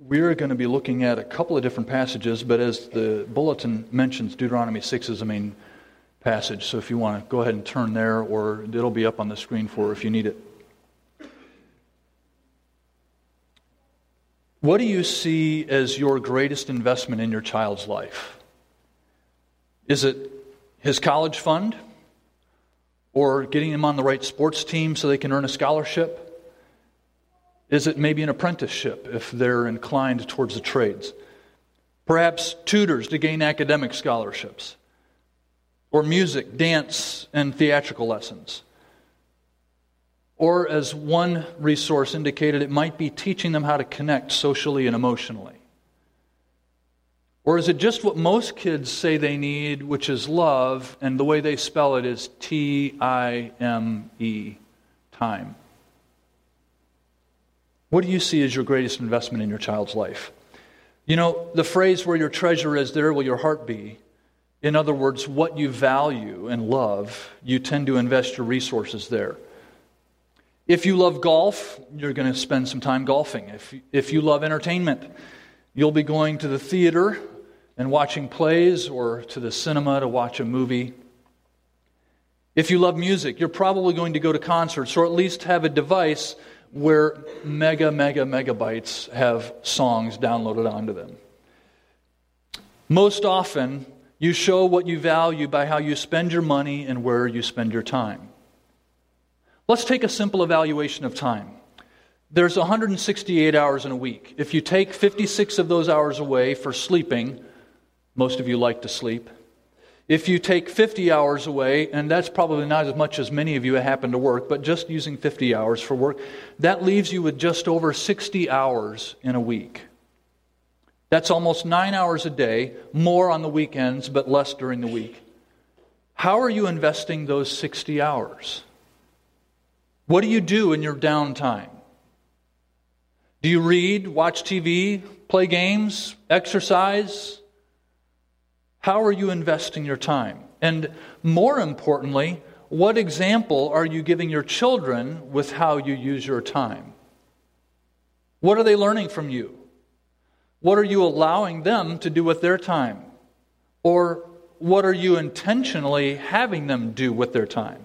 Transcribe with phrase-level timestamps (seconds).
[0.00, 3.86] we're going to be looking at a couple of different passages, but as the bulletin
[3.92, 5.54] mentions, Deuteronomy 6 is the main
[6.20, 6.64] passage.
[6.64, 9.28] So if you want to go ahead and turn there, or it'll be up on
[9.28, 10.36] the screen for if you need it.
[14.60, 18.38] What do you see as your greatest investment in your child's life?
[19.86, 20.30] Is it
[20.78, 21.76] his college fund?
[23.12, 26.29] Or getting him on the right sports team so they can earn a scholarship?
[27.70, 31.12] Is it maybe an apprenticeship if they're inclined towards the trades?
[32.04, 34.76] Perhaps tutors to gain academic scholarships?
[35.92, 38.62] Or music, dance, and theatrical lessons?
[40.36, 44.96] Or, as one resource indicated, it might be teaching them how to connect socially and
[44.96, 45.54] emotionally.
[47.44, 51.24] Or is it just what most kids say they need, which is love, and the
[51.24, 54.56] way they spell it is T I M E,
[55.12, 55.54] time?
[57.90, 60.32] What do you see as your greatest investment in your child's life?
[61.06, 63.98] You know, the phrase where your treasure is, there will your heart be.
[64.62, 69.36] In other words, what you value and love, you tend to invest your resources there.
[70.68, 73.48] If you love golf, you're going to spend some time golfing.
[73.48, 75.02] If, if you love entertainment,
[75.74, 77.18] you'll be going to the theater
[77.76, 80.94] and watching plays or to the cinema to watch a movie.
[82.54, 85.64] If you love music, you're probably going to go to concerts or at least have
[85.64, 86.36] a device
[86.72, 91.16] where mega, mega, megabytes have songs downloaded onto them.
[92.88, 93.86] Most often,
[94.18, 97.72] you show what you value by how you spend your money and where you spend
[97.72, 98.28] your time.
[99.66, 101.52] Let's take a simple evaluation of time.
[102.30, 104.34] There's 168 hours in a week.
[104.36, 107.44] If you take 56 of those hours away for sleeping,
[108.14, 109.30] most of you like to sleep.
[110.10, 113.64] If you take 50 hours away, and that's probably not as much as many of
[113.64, 116.18] you happen to work, but just using 50 hours for work,
[116.58, 119.82] that leaves you with just over 60 hours in a week.
[121.10, 125.22] That's almost nine hours a day, more on the weekends, but less during the week.
[126.14, 128.64] How are you investing those 60 hours?
[130.06, 131.70] What do you do in your downtime?
[133.42, 137.39] Do you read, watch TV, play games, exercise?
[138.80, 140.40] How are you investing your time?
[140.60, 140.90] And
[141.22, 146.94] more importantly, what example are you giving your children with how you use your time?
[148.40, 149.58] What are they learning from you?
[150.60, 153.02] What are you allowing them to do with their time?
[153.82, 157.84] Or what are you intentionally having them do with their time?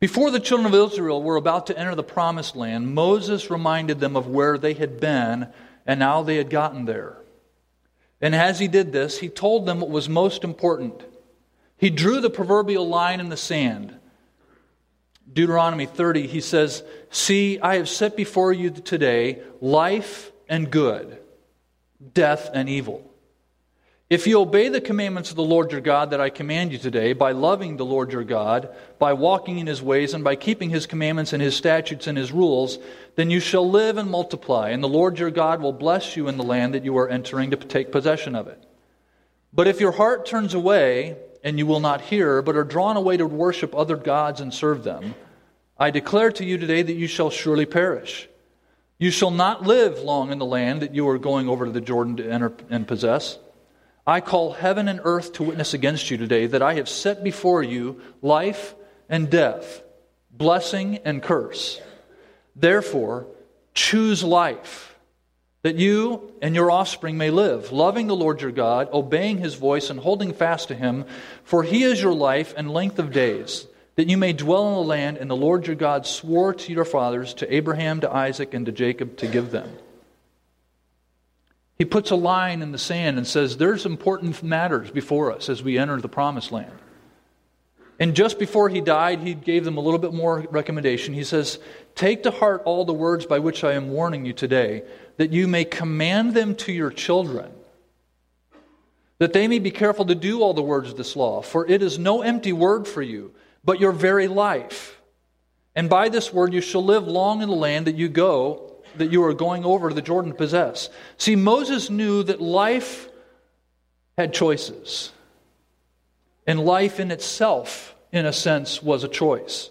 [0.00, 4.14] Before the children of Israel were about to enter the promised land, Moses reminded them
[4.14, 5.48] of where they had been
[5.86, 7.16] and how they had gotten there.
[8.20, 11.02] And as he did this, he told them what was most important.
[11.76, 13.96] He drew the proverbial line in the sand.
[15.32, 21.18] Deuteronomy 30, he says, See, I have set before you today life and good,
[22.14, 23.07] death and evil.
[24.10, 27.12] If you obey the commandments of the Lord your God that I command you today,
[27.12, 30.86] by loving the Lord your God, by walking in his ways, and by keeping his
[30.86, 32.78] commandments and his statutes and his rules,
[33.16, 36.38] then you shall live and multiply, and the Lord your God will bless you in
[36.38, 38.64] the land that you are entering to take possession of it.
[39.52, 43.18] But if your heart turns away, and you will not hear, but are drawn away
[43.18, 45.16] to worship other gods and serve them,
[45.76, 48.26] I declare to you today that you shall surely perish.
[48.98, 51.82] You shall not live long in the land that you are going over to the
[51.82, 53.38] Jordan to enter and possess.
[54.08, 57.62] I call heaven and earth to witness against you today that I have set before
[57.62, 58.74] you life
[59.06, 59.82] and death,
[60.30, 61.78] blessing and curse.
[62.56, 63.26] Therefore,
[63.74, 64.96] choose life,
[65.60, 69.90] that you and your offspring may live, loving the Lord your God, obeying his voice,
[69.90, 71.04] and holding fast to him,
[71.44, 74.88] for he is your life and length of days, that you may dwell in the
[74.88, 78.64] land and the Lord your God swore to your fathers, to Abraham, to Isaac, and
[78.64, 79.70] to Jacob, to give them.
[81.78, 85.62] He puts a line in the sand and says, There's important matters before us as
[85.62, 86.72] we enter the promised land.
[88.00, 91.14] And just before he died, he gave them a little bit more recommendation.
[91.14, 91.58] He says,
[91.94, 94.82] Take to heart all the words by which I am warning you today,
[95.16, 97.52] that you may command them to your children,
[99.18, 101.42] that they may be careful to do all the words of this law.
[101.42, 103.32] For it is no empty word for you,
[103.64, 105.00] but your very life.
[105.76, 108.67] And by this word you shall live long in the land that you go
[108.98, 110.88] that you are going over to the Jordan to possess.
[111.16, 113.08] See, Moses knew that life
[114.16, 115.12] had choices.
[116.46, 119.70] And life in itself, in a sense, was a choice.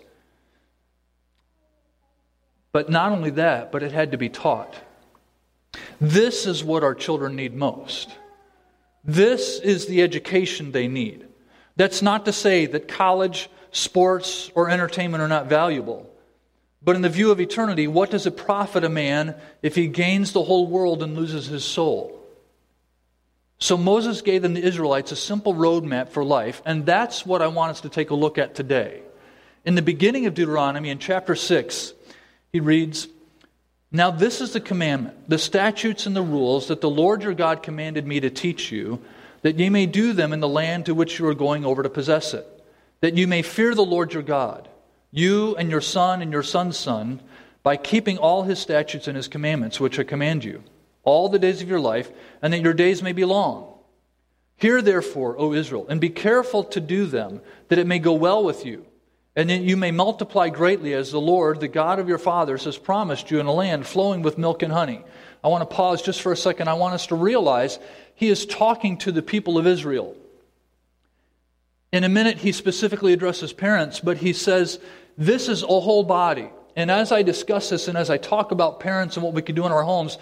[2.72, 4.76] But not only that, but it had to be taught.
[6.00, 8.10] This is what our children need most.
[9.04, 11.26] This is the education they need.
[11.76, 16.10] That's not to say that college, sports, or entertainment are not valuable.
[16.82, 20.32] But in the view of eternity, what does it profit a man if he gains
[20.32, 22.14] the whole world and loses his soul?
[23.60, 27.48] So Moses gave them, the Israelites, a simple roadmap for life, and that's what I
[27.48, 29.02] want us to take a look at today.
[29.66, 31.94] In the beginning of Deuteronomy, in chapter 6,
[32.54, 33.08] he reads,
[33.92, 37.64] Now this is the commandment, the statutes and the rules that the Lord your God
[37.64, 39.02] commanded me to teach you,
[39.42, 41.90] that ye may do them in the land to which you are going over to
[41.90, 42.46] possess it,
[43.02, 44.70] that you may fear the Lord your God,
[45.18, 47.22] you and your son and your son's son,
[47.64, 50.64] by keeping all his statutes and his commandments, which I command you
[51.04, 52.10] all the days of your life,
[52.42, 53.74] and that your days may be long.
[54.58, 58.44] Hear therefore, O Israel, and be careful to do them, that it may go well
[58.44, 58.86] with you,
[59.36, 62.78] and that you may multiply greatly as the Lord, the God of your fathers, has
[62.78, 65.04] promised you in a land flowing with milk and honey.
[65.44, 66.68] I want to pause just for a second.
[66.68, 67.80] I want us to realize
[68.16, 70.16] he is talking to the people of Israel.
[71.92, 74.80] In a minute, he specifically addresses parents, but he says,
[75.18, 76.50] This is a whole body.
[76.76, 79.56] And as I discuss this and as I talk about parents and what we can
[79.56, 80.18] do in our homes,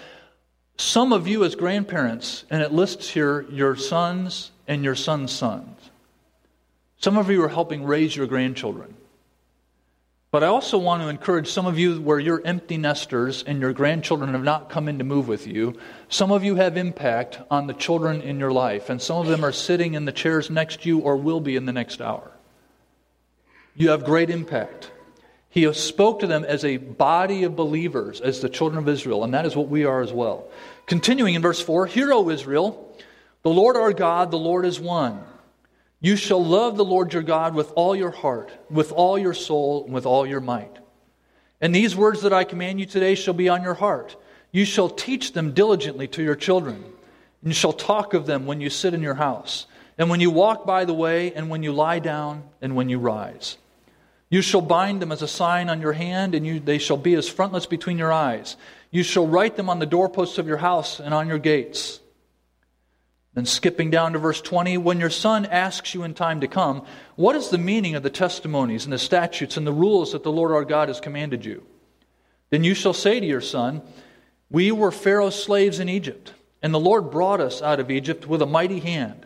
[0.78, 5.90] some of you, as grandparents, and it lists here your sons and your sons' sons.
[6.98, 8.96] Some of you are helping raise your grandchildren.
[10.32, 13.72] But I also want to encourage some of you where you're empty nesters and your
[13.72, 15.78] grandchildren have not come in to move with you.
[16.10, 19.46] Some of you have impact on the children in your life, and some of them
[19.46, 22.35] are sitting in the chairs next to you or will be in the next hour.
[23.76, 24.92] You have great impact.
[25.50, 29.34] He spoke to them as a body of believers, as the children of Israel, and
[29.34, 30.50] that is what we are as well.
[30.86, 32.94] Continuing in verse 4 Hear, O Israel,
[33.42, 35.24] the Lord our God, the Lord is one.
[36.02, 39.86] You shall love the Lord your God with all your heart, with all your soul,
[39.86, 40.78] and with all your might.
[41.62, 44.16] And these words that I command you today shall be on your heart.
[44.52, 48.62] You shall teach them diligently to your children, and you shall talk of them when
[48.62, 49.68] you sit in your house,
[49.98, 53.00] and when you walk by the way, and when you lie down, and when you
[53.00, 53.58] rise.
[54.30, 57.14] You shall bind them as a sign on your hand, and you, they shall be
[57.14, 58.58] as frontlets between your eyes.
[58.90, 62.00] You shall write them on the doorposts of your house and on your gates.
[63.36, 66.86] Then, skipping down to verse 20, when your son asks you in time to come,
[67.18, 70.32] What is the meaning of the testimonies and the statutes and the rules that the
[70.32, 71.66] Lord our God has commanded you?
[72.50, 73.82] Then you shall say to your son,
[74.50, 78.42] We were Pharaoh's slaves in Egypt, and the Lord brought us out of Egypt with
[78.42, 79.26] a mighty hand.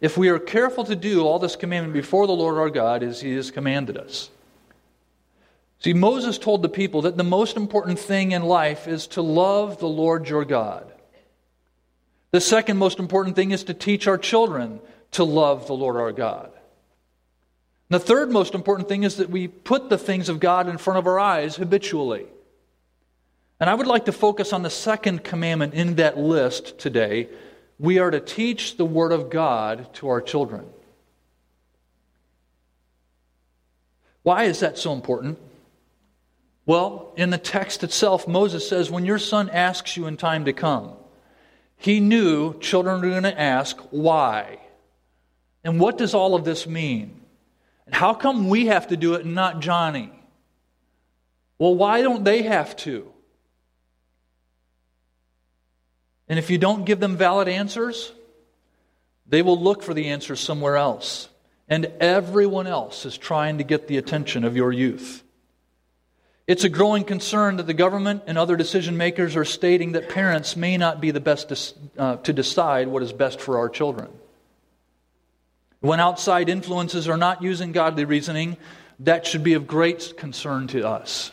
[0.00, 3.20] if we are careful to do all this commandment before the Lord our God as
[3.20, 4.30] he has commanded us.
[5.80, 9.78] See, Moses told the people that the most important thing in life is to love
[9.78, 10.92] the Lord your God.
[12.30, 14.80] The second most important thing is to teach our children
[15.12, 16.50] to love the Lord our God.
[17.90, 20.98] The third most important thing is that we put the things of God in front
[20.98, 22.26] of our eyes habitually.
[23.60, 27.28] And I would like to focus on the second commandment in that list today,
[27.78, 30.66] we are to teach the Word of God to our children.
[34.22, 35.38] Why is that so important?
[36.66, 40.52] Well, in the text itself, Moses says, When your son asks you in time to
[40.52, 40.92] come,
[41.76, 44.58] he knew children were going to ask, Why?
[45.64, 47.20] And what does all of this mean?
[47.86, 50.12] And how come we have to do it and not Johnny?
[51.58, 53.10] Well, why don't they have to?
[56.28, 58.12] And if you don't give them valid answers,
[59.26, 61.28] they will look for the answers somewhere else.
[61.68, 65.22] And everyone else is trying to get the attention of your youth.
[66.46, 70.56] It's a growing concern that the government and other decision makers are stating that parents
[70.56, 74.08] may not be the best to, uh, to decide what is best for our children.
[75.80, 78.56] When outside influences are not using godly reasoning,
[79.00, 81.32] that should be of great concern to us.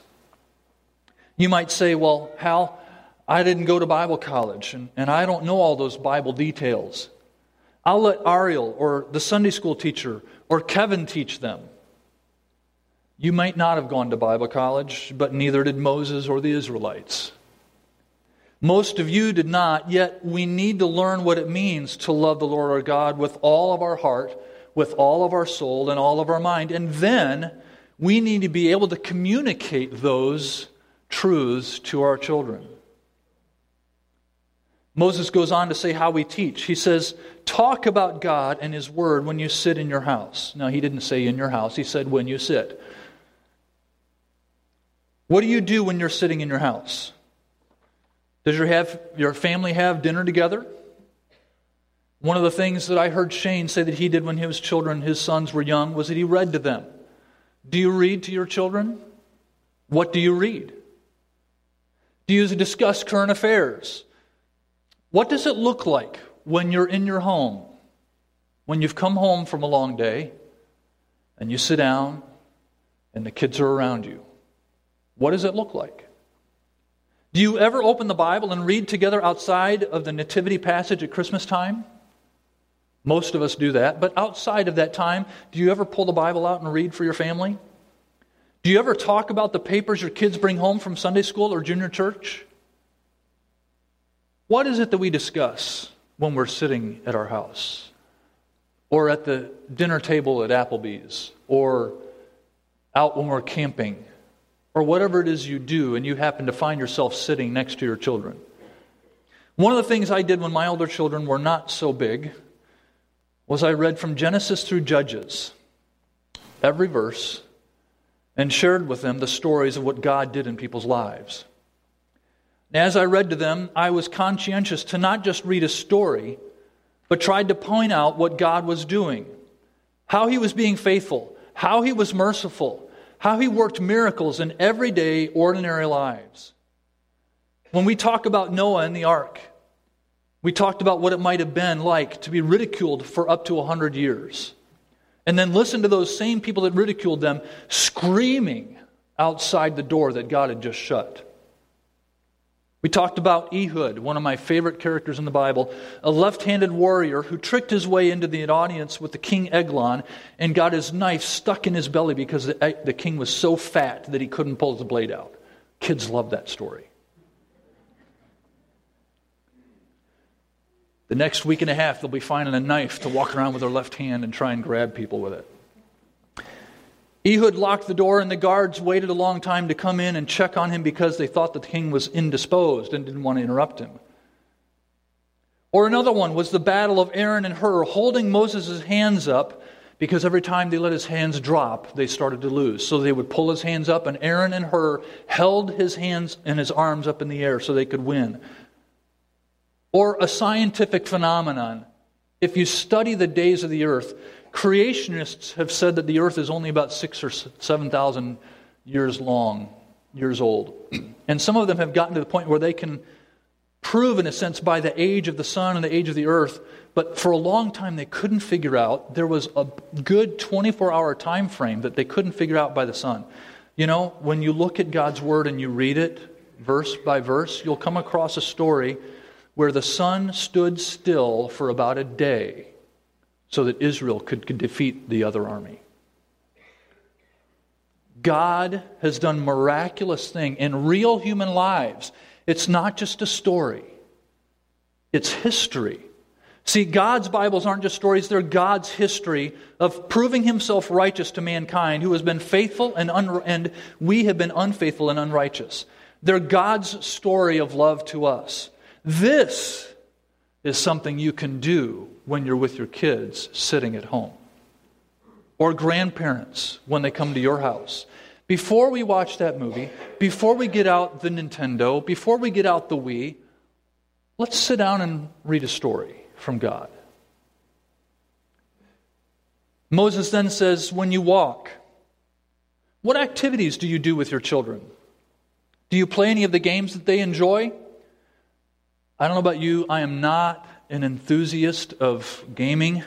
[1.37, 2.77] You might say, well, Hal,
[3.27, 7.09] I didn't go to Bible college, and, and I don't know all those Bible details.
[7.83, 11.61] I'll let Ariel or the Sunday school teacher or Kevin teach them.
[13.17, 17.31] You might not have gone to Bible college, but neither did Moses or the Israelites.
[18.61, 22.39] Most of you did not, yet we need to learn what it means to love
[22.39, 24.37] the Lord our God with all of our heart,
[24.73, 26.71] with all of our soul, and all of our mind.
[26.71, 27.51] And then
[27.97, 30.67] we need to be able to communicate those
[31.09, 32.67] truths to our children.
[34.95, 36.63] Moses goes on to say how we teach.
[36.63, 40.53] He says, Talk about God and His Word when you sit in your house.
[40.55, 42.81] Now, he didn't say in your house, he said when you sit.
[45.27, 47.11] What do you do when you're sitting in your house?
[48.45, 50.65] Does your, have, your family have dinner together?
[52.19, 55.01] One of the things that I heard Shane say that he did when his children,
[55.01, 56.85] his sons were young, was that he read to them.
[57.67, 58.99] Do you read to your children?
[59.89, 60.73] What do you read?
[62.27, 64.05] Do you discuss current affairs?
[65.15, 67.63] What does it look like when you're in your home,
[68.65, 70.33] when you've come home from a long day,
[71.37, 72.21] and you sit down
[73.13, 74.25] and the kids are around you?
[75.15, 76.09] What does it look like?
[77.31, 81.11] Do you ever open the Bible and read together outside of the Nativity passage at
[81.11, 81.85] Christmas time?
[83.05, 84.01] Most of us do that.
[84.01, 87.05] But outside of that time, do you ever pull the Bible out and read for
[87.05, 87.57] your family?
[88.63, 91.61] Do you ever talk about the papers your kids bring home from Sunday school or
[91.61, 92.44] junior church?
[94.47, 97.89] What is it that we discuss when we're sitting at our house?
[98.89, 101.31] Or at the dinner table at Applebee's?
[101.47, 101.93] Or
[102.93, 104.05] out when we're camping?
[104.73, 107.85] Or whatever it is you do and you happen to find yourself sitting next to
[107.85, 108.39] your children?
[109.55, 112.31] One of the things I did when my older children were not so big
[113.47, 115.53] was I read from Genesis through Judges,
[116.61, 117.41] every verse,
[118.35, 121.45] and shared with them the stories of what God did in people's lives.
[122.77, 126.39] As I read to them, I was conscientious to not just read a story,
[127.07, 129.25] but tried to point out what God was doing,
[130.07, 135.27] how He was being faithful, how He was merciful, how He worked miracles in everyday,
[135.27, 136.53] ordinary lives.
[137.71, 139.39] When we talk about Noah and the ark,
[140.41, 143.55] we talked about what it might have been like to be ridiculed for up to
[143.55, 144.53] 100 years.
[145.25, 148.77] And then listen to those same people that ridiculed them screaming
[149.17, 151.34] outside the door that God had just shut.
[152.85, 155.73] We talked about Ehud, one of my favorite characters in the Bible,
[156.03, 160.03] a left handed warrior who tricked his way into the audience with the king Eglon
[160.37, 164.03] and got his knife stuck in his belly because the, the king was so fat
[164.11, 165.33] that he couldn't pull the blade out.
[165.79, 166.87] Kids love that story.
[171.07, 173.61] The next week and a half, they'll be finding a knife to walk around with
[173.61, 175.54] their left hand and try and grab people with it.
[177.25, 180.27] Ehud locked the door, and the guards waited a long time to come in and
[180.27, 183.43] check on him because they thought that the king was indisposed and didn't want to
[183.43, 183.91] interrupt him.
[185.71, 189.63] Or another one was the battle of Aaron and Hur, holding Moses' hands up
[189.97, 192.85] because every time they let his hands drop, they started to lose.
[192.85, 196.59] So they would pull his hands up, and Aaron and Hur held his hands and
[196.59, 198.39] his arms up in the air so they could win
[199.95, 201.85] or a scientific phenomenon.
[202.41, 204.13] If you study the days of the earth,
[204.55, 208.37] creationists have said that the earth is only about six or 7,000
[208.85, 209.67] years long,
[210.13, 210.73] years old.
[211.27, 213.01] And some of them have gotten to the point where they can
[213.81, 216.27] prove, in a sense, by the age of the sun and the age of the
[216.27, 216.59] earth.
[216.93, 219.13] But for a long time, they couldn't figure out.
[219.13, 219.65] There was a
[220.03, 223.25] good 24 hour time frame that they couldn't figure out by the sun.
[223.75, 226.19] You know, when you look at God's word and you read it
[226.59, 228.97] verse by verse, you'll come across a story
[229.55, 232.67] where the sun stood still for about a day
[233.49, 235.81] so that Israel could, could defeat the other army.
[238.21, 242.11] God has done miraculous thing in real human lives.
[242.47, 243.83] It's not just a story.
[245.13, 245.99] It's history.
[246.63, 252.01] See, God's Bibles aren't just stories, they're God's history of proving himself righteous to mankind
[252.01, 255.85] who has been faithful and, un- and we have been unfaithful and unrighteous.
[256.23, 258.71] They're God's story of love to us.
[259.03, 259.87] This
[260.63, 264.33] is something you can do when you're with your kids sitting at home.
[265.57, 268.05] Or grandparents when they come to your house.
[268.47, 269.89] Before we watch that movie,
[270.19, 273.35] before we get out the Nintendo, before we get out the Wii,
[274.37, 276.89] let's sit down and read a story from God.
[279.89, 281.71] Moses then says, When you walk,
[283.01, 284.81] what activities do you do with your children?
[285.89, 287.71] Do you play any of the games that they enjoy?
[289.17, 293.03] I don't know about you, I am not an enthusiast of gaming,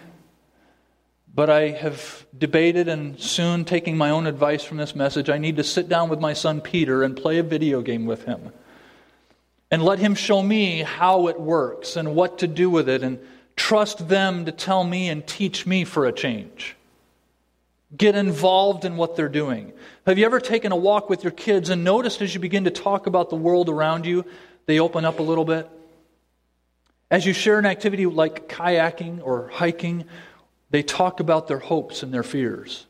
[1.35, 5.31] but I have debated and soon taking my own advice from this message.
[5.31, 8.25] I need to sit down with my son Peter and play a video game with
[8.25, 8.53] him
[9.71, 13.19] and let him show me how it works and what to do with it and
[13.55, 16.75] trust them to tell me and teach me for a change.
[17.97, 19.73] Get involved in what they're doing.
[20.07, 22.71] Have you ever taken a walk with your kids and noticed as you begin to
[22.71, 24.25] talk about the world around you,
[24.67, 25.71] they open up a little bit?
[27.11, 30.05] As you share an activity like kayaking or hiking,
[30.71, 32.87] they talk about their hopes and their fears.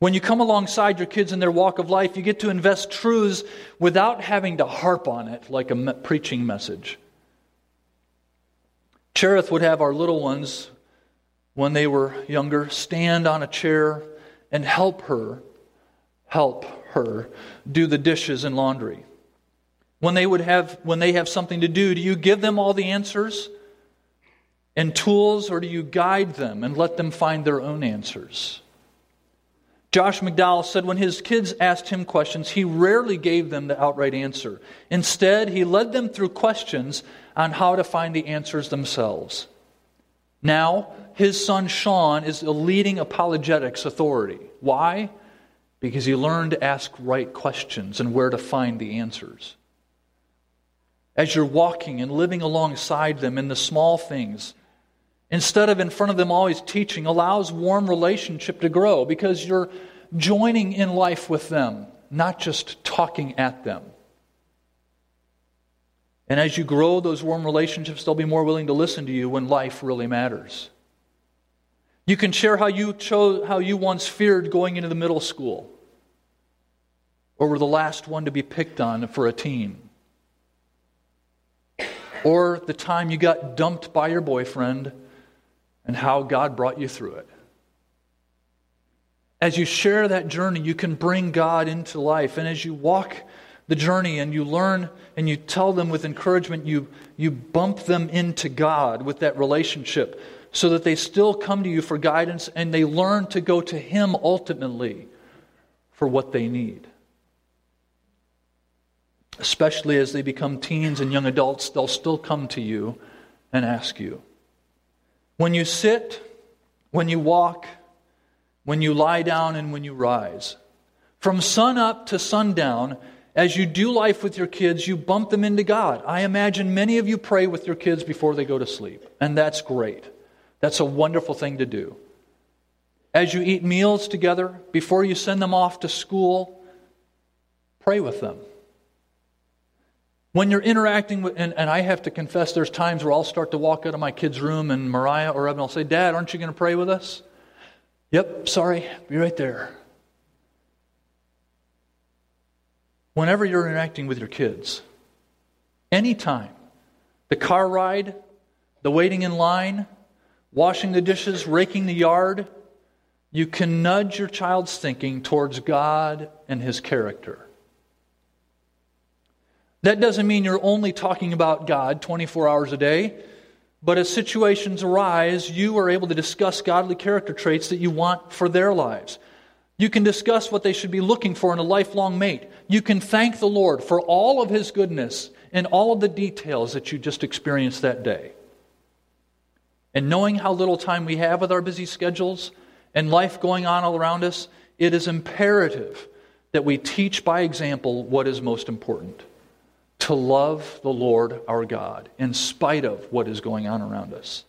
[0.00, 2.90] When you come alongside your kids in their walk of life, you get to invest
[2.90, 3.44] truths
[3.78, 6.98] without having to harp on it like a preaching message.
[9.14, 10.70] Cherith would have our little ones,
[11.54, 14.02] when they were younger, stand on a chair
[14.50, 15.42] and help her,
[16.26, 17.28] help her
[17.70, 19.04] do the dishes and laundry.
[20.00, 22.74] When they would have when they have something to do, do you give them all
[22.74, 23.48] the answers
[24.74, 28.62] and tools or do you guide them and let them find their own answers?
[29.92, 34.14] Josh McDowell said when his kids asked him questions, he rarely gave them the outright
[34.14, 34.60] answer.
[34.88, 37.02] Instead, he led them through questions
[37.36, 39.48] on how to find the answers themselves.
[40.42, 44.38] Now, his son Sean is a leading apologetics authority.
[44.60, 45.10] Why?
[45.80, 49.56] Because he learned to ask right questions and where to find the answers.
[51.20, 54.54] As you're walking and living alongside them in the small things,
[55.30, 59.68] instead of in front of them always teaching, allows warm relationship to grow because you're
[60.16, 63.82] joining in life with them, not just talking at them.
[66.26, 69.28] And as you grow those warm relationships, they'll be more willing to listen to you
[69.28, 70.70] when life really matters.
[72.06, 75.70] You can share how you chose how you once feared going into the middle school
[77.36, 79.89] or were the last one to be picked on for a teen.
[82.24, 84.92] Or the time you got dumped by your boyfriend
[85.86, 87.28] and how God brought you through it.
[89.40, 92.36] As you share that journey, you can bring God into life.
[92.36, 93.16] And as you walk
[93.68, 98.10] the journey and you learn and you tell them with encouragement, you, you bump them
[98.10, 100.20] into God with that relationship
[100.52, 103.78] so that they still come to you for guidance and they learn to go to
[103.78, 105.08] Him ultimately
[105.92, 106.86] for what they need.
[109.40, 112.98] Especially as they become teens and young adults, they'll still come to you
[113.52, 114.22] and ask you.
[115.38, 116.22] When you sit,
[116.90, 117.66] when you walk,
[118.64, 120.56] when you lie down, and when you rise,
[121.18, 122.98] from sun up to sundown,
[123.34, 126.02] as you do life with your kids, you bump them into God.
[126.06, 129.38] I imagine many of you pray with your kids before they go to sleep, and
[129.38, 130.04] that's great.
[130.60, 131.96] That's a wonderful thing to do.
[133.14, 136.62] As you eat meals together, before you send them off to school,
[137.80, 138.36] pray with them.
[140.32, 143.50] When you're interacting with, and, and, I have to confess, there's times where I'll start
[143.50, 146.32] to walk out of my kid's room, and Mariah or Evan will say, Dad, aren't
[146.32, 147.22] you going to pray with us?
[148.12, 149.74] Yep, sorry, be right there.
[153.20, 154.80] whenever you're interacting with your kids,
[155.92, 156.48] anytime,
[157.28, 158.14] the car ride,
[158.80, 159.86] the waiting in line,
[160.52, 162.46] washing the dishes, raking the yard,
[163.30, 167.46] you can nudge your child's thinking towards God and His character.
[169.82, 173.14] That doesn't mean you're only talking about God 24 hours a day,
[173.82, 178.30] but as situations arise, you are able to discuss godly character traits that you want
[178.30, 179.18] for their lives.
[179.78, 182.42] You can discuss what they should be looking for in a lifelong mate.
[182.68, 186.74] You can thank the Lord for all of His goodness and all of the details
[186.74, 188.32] that you just experienced that day.
[189.94, 192.52] And knowing how little time we have with our busy schedules
[192.94, 196.06] and life going on all around us, it is imperative
[196.52, 199.22] that we teach by example what is most important
[200.00, 204.44] to love the Lord our God in spite of what is going on around us.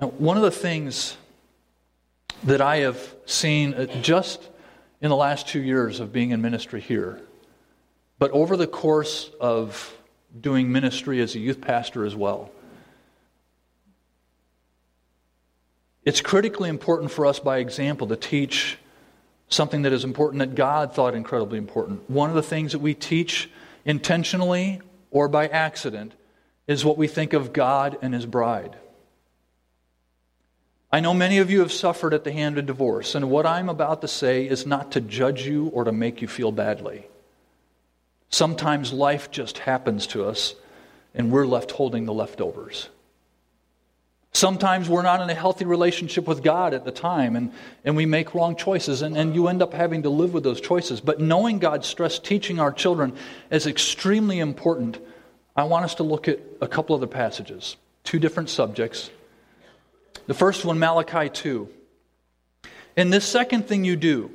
[0.00, 1.16] Now, one of the things
[2.44, 4.48] that I have seen uh, just
[5.00, 7.20] in the last two years of being in ministry here,
[8.18, 9.96] but over the course of
[10.40, 12.50] doing ministry as a youth pastor as well.
[16.04, 18.78] It's critically important for us by example to teach
[19.48, 22.08] something that is important that God thought incredibly important.
[22.10, 23.50] One of the things that we teach
[23.84, 24.80] intentionally
[25.10, 26.12] or by accident
[26.66, 28.76] is what we think of God and His bride.
[30.90, 33.68] I know many of you have suffered at the hand of divorce, and what I'm
[33.68, 37.06] about to say is not to judge you or to make you feel badly.
[38.30, 40.54] Sometimes life just happens to us,
[41.14, 42.88] and we're left holding the leftovers.
[44.32, 47.52] Sometimes we're not in a healthy relationship with God at the time, and,
[47.84, 50.60] and we make wrong choices, and, and you end up having to live with those
[50.60, 51.00] choices.
[51.00, 53.14] But knowing God's stress, teaching our children
[53.50, 54.98] is extremely important.
[55.56, 59.10] I want us to look at a couple other passages, two different subjects
[60.28, 61.68] the first one, Malachi 2.
[62.98, 64.30] And this second thing you do,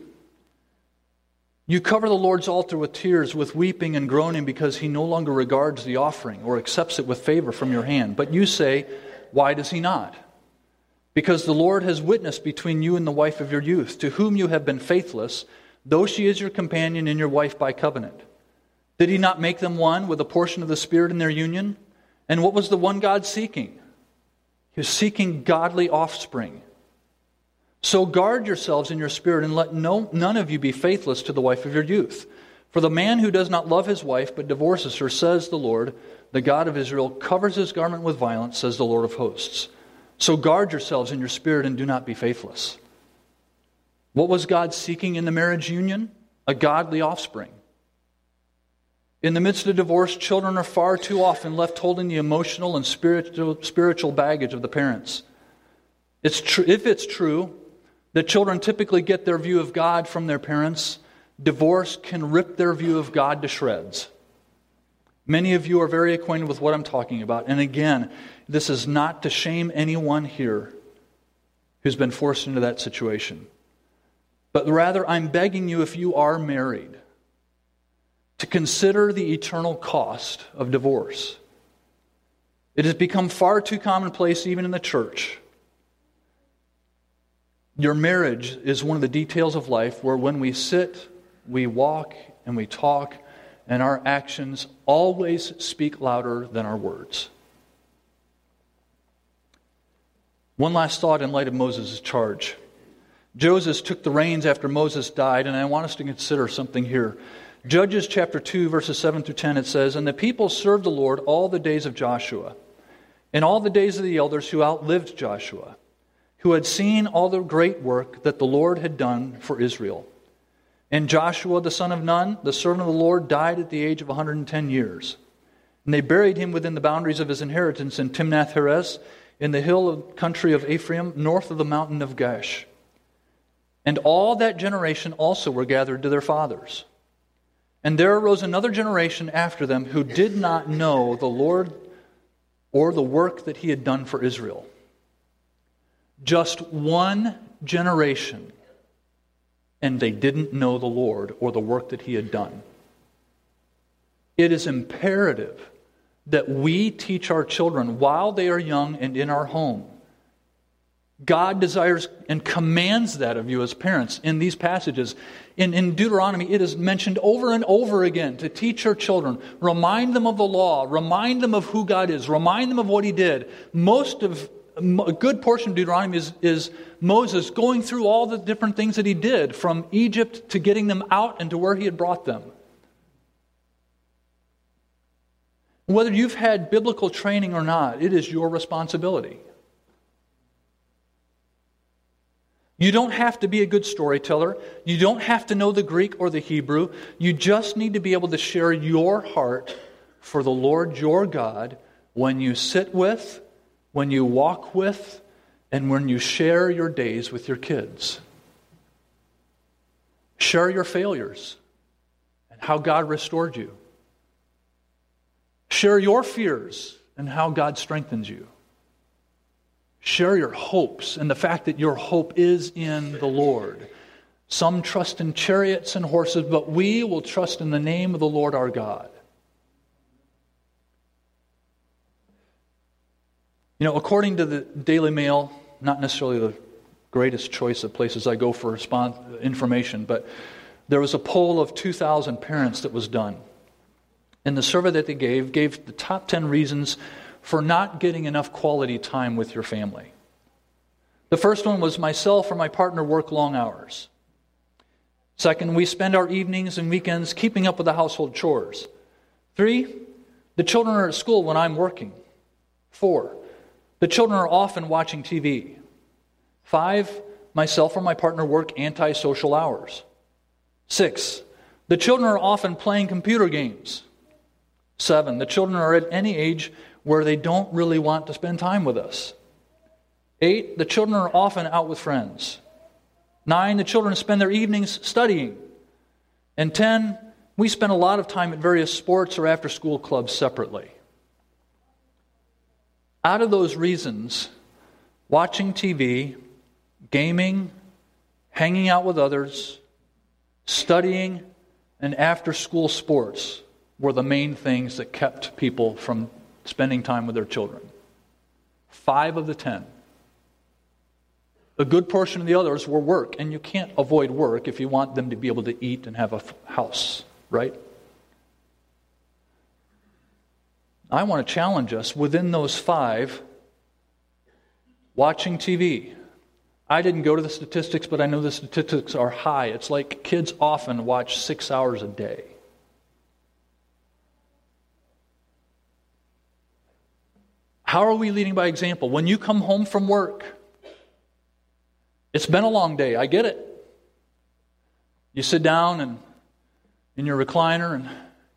[1.68, 5.32] you cover the Lord's altar with tears, with weeping and groaning, because he no longer
[5.32, 8.16] regards the offering or accepts it with favor from your hand.
[8.16, 8.88] But you say,
[9.34, 10.16] Why does he not?
[11.14, 14.36] Because the Lord has witnessed between you and the wife of your youth, to whom
[14.36, 15.46] you have been faithless,
[15.86, 18.22] though she is your companion and your wife by covenant.
[19.00, 21.78] Did he not make them one with a portion of the Spirit in their union?
[22.30, 23.80] And what was the one God seeking?
[24.74, 26.62] He was seeking godly offspring.
[27.82, 31.34] So guard yourselves in your spirit and let no, none of you be faithless to
[31.34, 32.26] the wife of your youth.
[32.72, 35.94] For the man who does not love his wife but divorces her, says the Lord,
[36.34, 39.70] the God of Israel, covers his garment with violence, says the Lord of hosts.
[40.18, 42.78] So guard yourselves in your spirit and do not be faithless.
[44.12, 46.12] What was God seeking in the marriage union?
[46.48, 47.52] a godly offspring.
[49.22, 52.86] In the midst of divorce, children are far too often left holding the emotional and
[52.86, 55.24] spiritual, spiritual baggage of the parents.
[56.24, 57.58] It's tr- if it's true
[58.12, 61.00] that children typically get their view of God from their parents,
[61.42, 64.10] divorce can rip their view of God to shreds.
[65.26, 67.46] Many of you are very acquainted with what I'm talking about.
[67.48, 68.12] And again,
[68.50, 70.74] this is not to shame anyone here
[71.82, 73.48] who's been forced into that situation.
[74.52, 76.98] But rather, I'm begging you, if you are married,
[78.38, 81.38] to consider the eternal cost of divorce.
[82.76, 85.38] It has become far too commonplace, even in the church.
[87.78, 91.08] Your marriage is one of the details of life where when we sit,
[91.48, 92.14] we walk,
[92.46, 93.16] and we talk,
[93.68, 97.30] and our actions always speak louder than our words.
[100.58, 102.56] One last thought in light of Moses' charge.
[103.36, 107.18] Joseph took the reins after Moses died, and I want us to consider something here.
[107.66, 111.20] Judges chapter 2, verses 7 through 10, it says, And the people served the Lord
[111.22, 112.56] all the days of Joshua,
[113.32, 115.78] and all the days of the elders who outlived Joshua,
[116.40, 120.06] who had seen all the great work that the Lord had done for Israel.
[120.94, 124.04] And Joshua the son of Nun, the servant of the Lord, died at the age
[124.04, 125.18] of 110 years.
[125.86, 129.00] And they buried him within the boundaries of his inheritance in Timnath Heres,
[129.40, 132.66] in the hill country of Ephraim, north of the mountain of Gaash.
[133.84, 136.86] And all that generation also were gathered to their fathers.
[137.84, 141.74] And there arose another generation after them who did not know the Lord
[142.72, 144.68] or the work that he had done for Israel.
[146.24, 148.54] Just one generation,
[149.84, 152.64] and they didn't know the Lord or the work that he had done.
[154.36, 155.70] It is imperative
[156.26, 159.86] that we teach our children while they are young and in our home
[161.24, 165.16] God desires and commands that of you as parents in these passages.
[165.56, 170.16] In, in Deuteronomy, it is mentioned over and over again to teach your children, remind
[170.16, 173.12] them of the law, remind them of who God is, remind them of what He
[173.12, 173.50] did.
[173.72, 178.76] Most of a good portion of Deuteronomy is, is Moses going through all the different
[178.76, 181.98] things that he did from Egypt to getting them out and to where he had
[181.98, 182.44] brought them.
[185.86, 189.38] Whether you've had biblical training or not, it is your responsibility.
[192.78, 194.58] You don't have to be a good storyteller.
[194.86, 196.92] You don't have to know the Greek or the Hebrew.
[197.18, 199.76] You just need to be able to share your heart
[200.20, 201.78] for the Lord your God
[202.14, 203.42] when you sit with,
[203.94, 205.22] when you walk with,
[205.72, 208.20] and when you share your days with your kids.
[210.38, 211.56] Share your failures
[212.52, 213.76] and how God restored you.
[215.70, 218.48] Share your fears and how God strengthens you.
[220.00, 223.90] Share your hopes and the fact that your hope is in the Lord.
[224.48, 228.28] Some trust in chariots and horses, but we will trust in the name of the
[228.28, 229.10] Lord our God.
[233.80, 236.54] You know, according to the Daily Mail, not necessarily the
[237.12, 238.78] greatest choice of places I go for
[239.42, 240.28] information, but
[240.90, 243.38] there was a poll of 2,000 parents that was done.
[244.46, 246.98] And the survey that they gave gave the top 10 reasons
[247.42, 250.12] for not getting enough quality time with your family.
[251.30, 254.08] The first one was myself or my partner work long hours.
[255.36, 258.88] Second, we spend our evenings and weekends keeping up with the household chores.
[259.56, 259.94] Three,
[260.56, 262.14] the children are at school when I'm working.
[262.92, 263.36] Four,
[264.04, 265.78] the children are often watching TV.
[266.66, 267.10] Five,
[267.54, 270.04] myself or my partner work antisocial hours.
[270.90, 271.42] Six,
[271.88, 274.04] the children are often playing computer games.
[274.98, 278.84] Seven, the children are at any age where they don't really want to spend time
[278.84, 279.36] with us.
[280.42, 282.60] Eight, the children are often out with friends.
[283.46, 285.58] Nine, the children spend their evenings studying.
[286.58, 287.18] And ten,
[287.56, 290.92] we spend a lot of time at various sports or after school clubs separately.
[293.26, 294.50] Out of those reasons,
[295.30, 296.36] watching TV,
[297.10, 297.72] gaming,
[298.50, 299.80] hanging out with others,
[300.66, 301.42] studying,
[302.00, 303.62] and after school sports
[303.98, 306.30] were the main things that kept people from
[306.66, 307.82] spending time with their children.
[308.90, 309.86] Five of the ten.
[311.78, 314.90] A good portion of the others were work, and you can't avoid work if you
[314.90, 317.74] want them to be able to eat and have a house, right?
[321.14, 323.40] I want to challenge us within those five
[325.14, 326.16] watching TV.
[326.90, 329.68] I didn't go to the statistics, but I know the statistics are high.
[329.68, 332.46] It's like kids often watch six hours a day.
[337.84, 339.08] How are we leading by example?
[339.12, 340.44] When you come home from work,
[342.34, 343.60] it's been a long day, I get it.
[345.34, 346.18] You sit down and
[347.16, 348.10] in your recliner and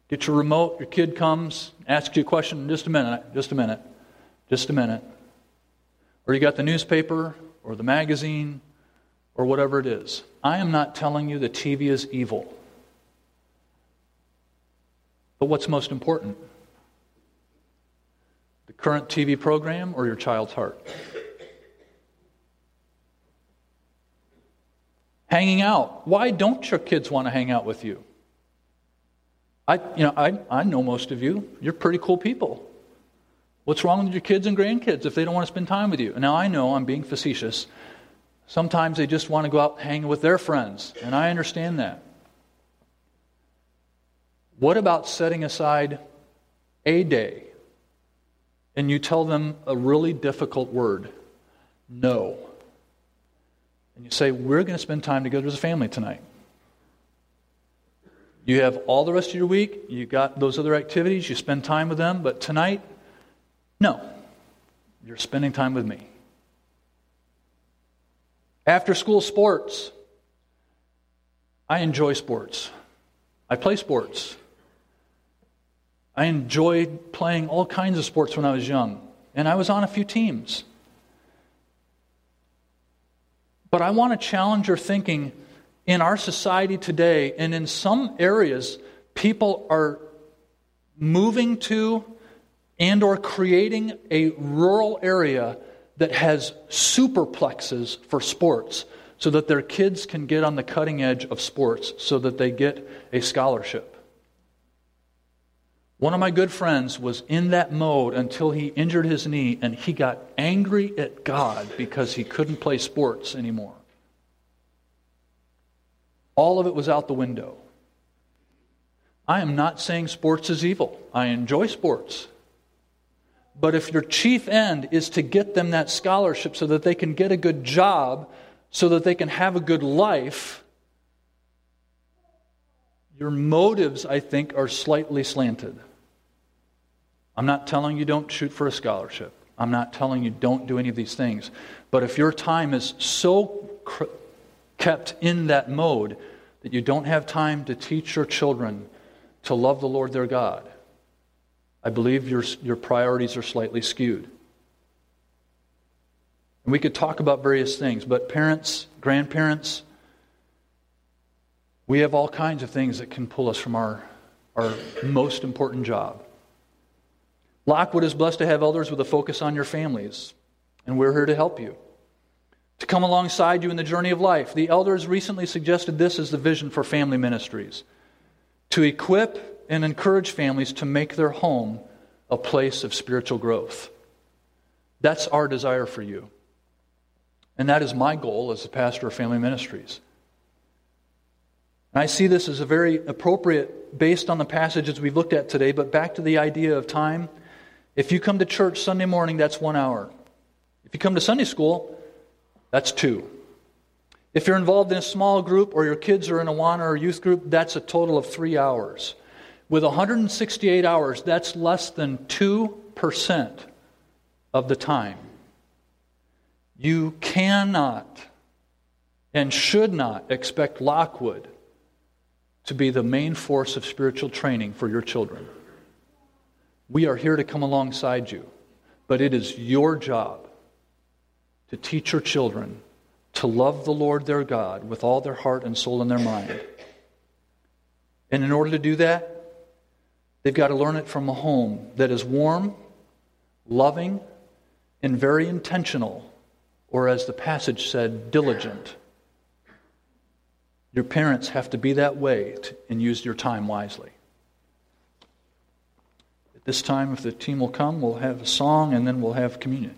[0.09, 0.79] get your remote.
[0.79, 3.81] Your kid comes, asks you a question in just a minute, just a minute,
[4.49, 5.03] just a minute.
[6.27, 8.61] Or you got the newspaper or the magazine
[9.35, 10.23] or whatever it is.
[10.43, 12.53] I am not telling you the TV is evil.
[15.39, 16.37] But what's most important?
[18.67, 20.81] The current TV program or your child's heart?
[25.27, 26.07] Hanging out.
[26.09, 28.03] Why don't your kids want to hang out with you?
[29.69, 31.49] I, you know, I, I know most of you.
[31.61, 32.65] You're pretty cool people.
[33.65, 35.99] What's wrong with your kids and grandkids if they don't want to spend time with
[35.99, 36.15] you?
[36.17, 37.67] Now, I know I'm being facetious.
[38.47, 41.81] Sometimes they just want to go out and hang with their friends, and I understand
[41.81, 42.03] that.
[44.59, 45.99] What about setting aside
[46.87, 47.43] a day
[48.77, 51.11] and you tell them a really difficult word?
[51.89, 52.39] No.
[53.97, 56.23] And you say, We're going to spend time together as a family tonight.
[58.47, 61.65] You have all the rest of your week, you got those other activities, you spend
[61.65, 62.81] time with them, but tonight,
[63.81, 64.01] no.
[65.05, 65.99] You're spending time with me.
[68.65, 69.91] After school sports.
[71.69, 72.71] I enjoy sports.
[73.51, 74.37] I play sports.
[76.15, 79.83] I enjoyed playing all kinds of sports when I was young, and I was on
[79.83, 80.63] a few teams.
[83.71, 85.33] But I want to challenge your thinking
[85.87, 88.79] in our society today, and in some areas,
[89.15, 90.01] people are
[90.99, 92.05] moving to
[92.79, 95.57] and or creating a rural area
[95.97, 98.85] that has superplexes for sports
[99.19, 102.51] so that their kids can get on the cutting edge of sports so that they
[102.51, 103.93] get a scholarship.
[105.99, 109.75] One of my good friends was in that mode until he injured his knee and
[109.75, 113.73] he got angry at God because he couldn't play sports anymore.
[116.37, 117.57] All of it was out the window.
[119.27, 121.01] I am not saying sports is evil.
[121.13, 122.29] I enjoy sports.
[123.59, 127.15] But if your chief end is to get them that scholarship so that they can
[127.15, 128.31] get a good job,
[128.71, 130.63] so that they can have a good life,
[133.19, 135.79] your motives, I think, are slightly slanted.
[137.35, 139.33] I'm not telling you don't shoot for a scholarship.
[139.59, 141.51] I'm not telling you don't do any of these things.
[141.91, 143.71] But if your time is so
[144.79, 146.17] kept in that mode
[146.63, 148.89] that you don't have time to teach your children
[149.45, 150.69] to love the Lord their God,
[151.85, 154.29] I believe your, your priorities are slightly skewed.
[156.65, 159.83] And we could talk about various things, but parents, grandparents,
[161.87, 164.03] we have all kinds of things that can pull us from our,
[164.57, 166.25] our most important job.
[167.67, 170.35] Lockwood is blessed to have elders with a focus on your families,
[170.87, 171.77] and we're here to help you.
[172.81, 174.53] To come alongside you in the journey of life.
[174.53, 177.85] The elders recently suggested this as the vision for family ministries
[178.71, 181.81] to equip and encourage families to make their home
[182.31, 183.91] a place of spiritual growth.
[185.01, 186.31] That's our desire for you.
[187.59, 190.01] And that is my goal as a pastor of family ministries.
[191.95, 195.49] And I see this as a very appropriate, based on the passages we've looked at
[195.49, 197.31] today, but back to the idea of time.
[197.95, 200.11] If you come to church Sunday morning, that's one hour.
[200.85, 201.96] If you come to Sunday school,
[202.77, 203.27] that's two.
[204.35, 206.95] If you're involved in a small group or your kids are in a Awana or
[206.95, 209.15] youth group, that's a total of three hours.
[209.71, 213.59] With 168 hours, that's less than 2%
[214.53, 215.17] of the time.
[216.77, 218.21] You cannot
[219.33, 221.49] and should not expect Lockwood
[222.67, 225.49] to be the main force of spiritual training for your children.
[226.91, 228.47] We are here to come alongside you,
[229.07, 230.46] but it is your job
[231.71, 232.81] to teach your children
[233.35, 236.61] to love the Lord their God with all their heart and soul and their mind.
[238.31, 239.37] And in order to do that,
[240.47, 242.77] They've got to learn it from a home that is warm,
[243.69, 244.21] loving,
[245.03, 246.33] and very intentional,
[246.87, 248.95] or as the passage said, diligent.
[250.93, 254.11] Your parents have to be that way to, and use your time wisely.
[256.55, 259.33] At this time, if the team will come, we'll have a song and then we'll
[259.33, 259.97] have communion.